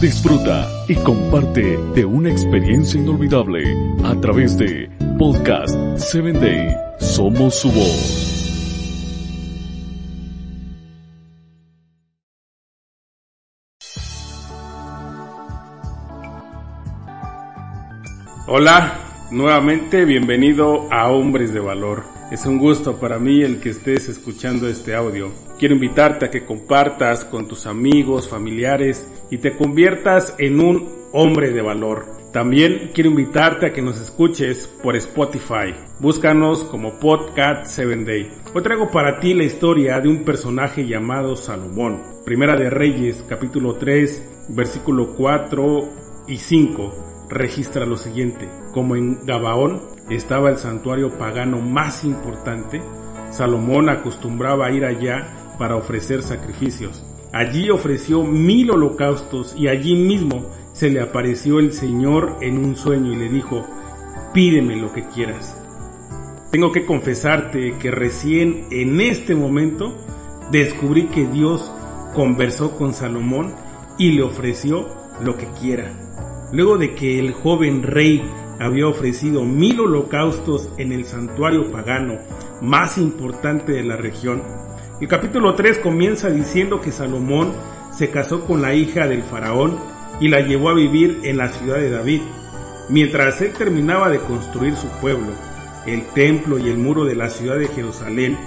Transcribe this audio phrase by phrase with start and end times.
[0.00, 3.64] Disfruta y comparte de una experiencia inolvidable
[4.04, 6.76] a través de Podcast 7 Day.
[7.00, 8.36] Somos su voz.
[18.48, 19.00] Hola,
[19.32, 22.15] nuevamente bienvenido a Hombres de Valor.
[22.28, 25.30] Es un gusto para mí el que estés escuchando este audio.
[25.60, 31.52] Quiero invitarte a que compartas con tus amigos, familiares y te conviertas en un hombre
[31.52, 32.06] de valor.
[32.32, 35.72] También quiero invitarte a que nos escuches por Spotify.
[36.00, 38.28] Búscanos como Podcast 7 Day.
[38.52, 42.02] Hoy traigo para ti la historia de un personaje llamado Salomón.
[42.24, 45.88] Primera de Reyes, capítulo 3, versículo 4
[46.26, 48.48] y 5 registra lo siguiente.
[48.72, 52.82] Como en Gabaón estaba el santuario pagano más importante,
[53.30, 55.26] Salomón acostumbraba a ir allá
[55.58, 57.04] para ofrecer sacrificios.
[57.32, 63.12] Allí ofreció mil holocaustos y allí mismo se le apareció el Señor en un sueño
[63.12, 63.66] y le dijo,
[64.32, 65.60] pídeme lo que quieras.
[66.50, 69.96] Tengo que confesarte que recién en este momento
[70.50, 71.72] descubrí que Dios
[72.14, 73.54] conversó con Salomón
[73.98, 74.86] y le ofreció
[75.20, 75.92] lo que quiera.
[76.52, 78.22] Luego de que el joven rey
[78.58, 82.18] había ofrecido mil holocaustos en el santuario pagano
[82.60, 84.42] más importante de la región,
[84.98, 87.52] el capítulo 3 comienza diciendo que Salomón
[87.92, 89.78] se casó con la hija del faraón
[90.20, 92.22] y la llevó a vivir en la ciudad de David.
[92.88, 95.32] Mientras él terminaba de construir su pueblo,
[95.84, 98.38] el templo y el muro de la ciudad de Jerusalén,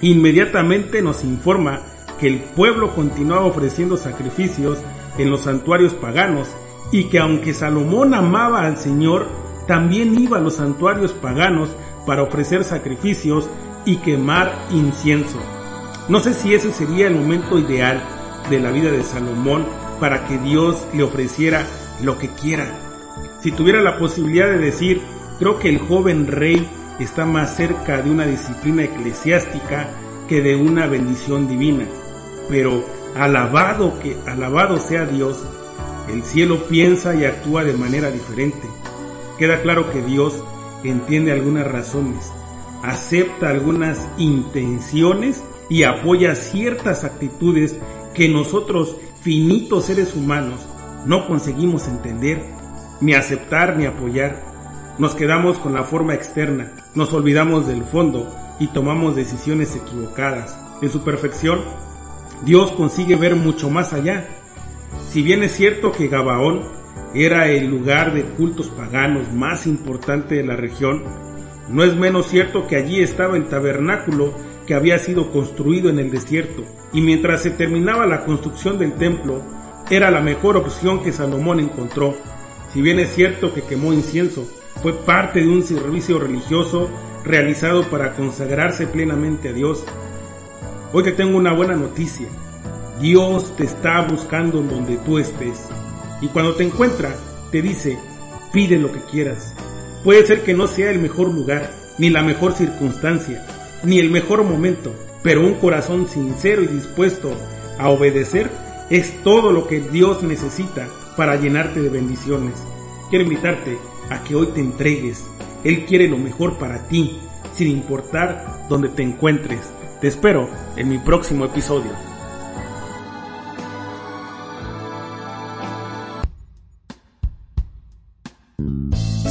[0.00, 1.82] inmediatamente nos informa
[2.18, 4.78] que el pueblo continuaba ofreciendo sacrificios
[5.18, 6.48] en los santuarios paganos
[6.92, 9.26] y que aunque Salomón amaba al Señor,
[9.66, 11.70] también iba a los santuarios paganos
[12.06, 13.48] para ofrecer sacrificios
[13.84, 15.38] y quemar incienso.
[16.08, 18.00] No sé si ese sería el momento ideal
[18.48, 19.66] de la vida de Salomón
[19.98, 21.66] para que Dios le ofreciera
[22.02, 22.66] lo que quiera.
[23.40, 25.02] Si tuviera la posibilidad de decir,
[25.38, 26.68] creo que el joven rey
[27.00, 29.88] está más cerca de una disciplina eclesiástica
[30.28, 31.86] que de una bendición divina.
[32.48, 32.84] Pero
[33.16, 35.44] alabado que alabado sea Dios
[36.08, 38.68] el cielo piensa y actúa de manera diferente.
[39.38, 40.34] Queda claro que Dios
[40.84, 42.30] entiende algunas razones,
[42.82, 47.76] acepta algunas intenciones y apoya ciertas actitudes
[48.14, 50.60] que nosotros, finitos seres humanos,
[51.04, 52.44] no conseguimos entender,
[53.00, 54.42] ni aceptar ni apoyar.
[54.98, 60.58] Nos quedamos con la forma externa, nos olvidamos del fondo y tomamos decisiones equivocadas.
[60.80, 61.60] En su perfección,
[62.44, 64.28] Dios consigue ver mucho más allá
[65.08, 66.62] si bien es cierto que Gabaón
[67.14, 71.04] era el lugar de cultos paganos más importante de la región,
[71.68, 74.34] no es menos cierto que allí estaba el tabernáculo
[74.66, 79.42] que había sido construido en el desierto, y mientras se terminaba la construcción del templo,
[79.90, 82.14] era la mejor opción que Salomón encontró.
[82.72, 84.44] Si bien es cierto que quemó incienso,
[84.82, 86.90] fue parte de un servicio religioso
[87.24, 89.84] realizado para consagrarse plenamente a Dios.
[90.92, 92.26] Hoy te tengo una buena noticia.
[93.00, 95.68] Dios te está buscando en donde tú estés.
[96.22, 97.14] Y cuando te encuentra,
[97.50, 97.98] te dice,
[98.52, 99.54] pide lo que quieras.
[100.02, 103.46] Puede ser que no sea el mejor lugar, ni la mejor circunstancia,
[103.82, 107.32] ni el mejor momento, pero un corazón sincero y dispuesto
[107.78, 108.50] a obedecer
[108.88, 112.54] es todo lo que Dios necesita para llenarte de bendiciones.
[113.10, 113.76] Quiero invitarte
[114.10, 115.24] a que hoy te entregues.
[115.64, 117.18] Él quiere lo mejor para ti,
[117.52, 119.60] sin importar dónde te encuentres.
[120.00, 122.15] Te espero en mi próximo episodio.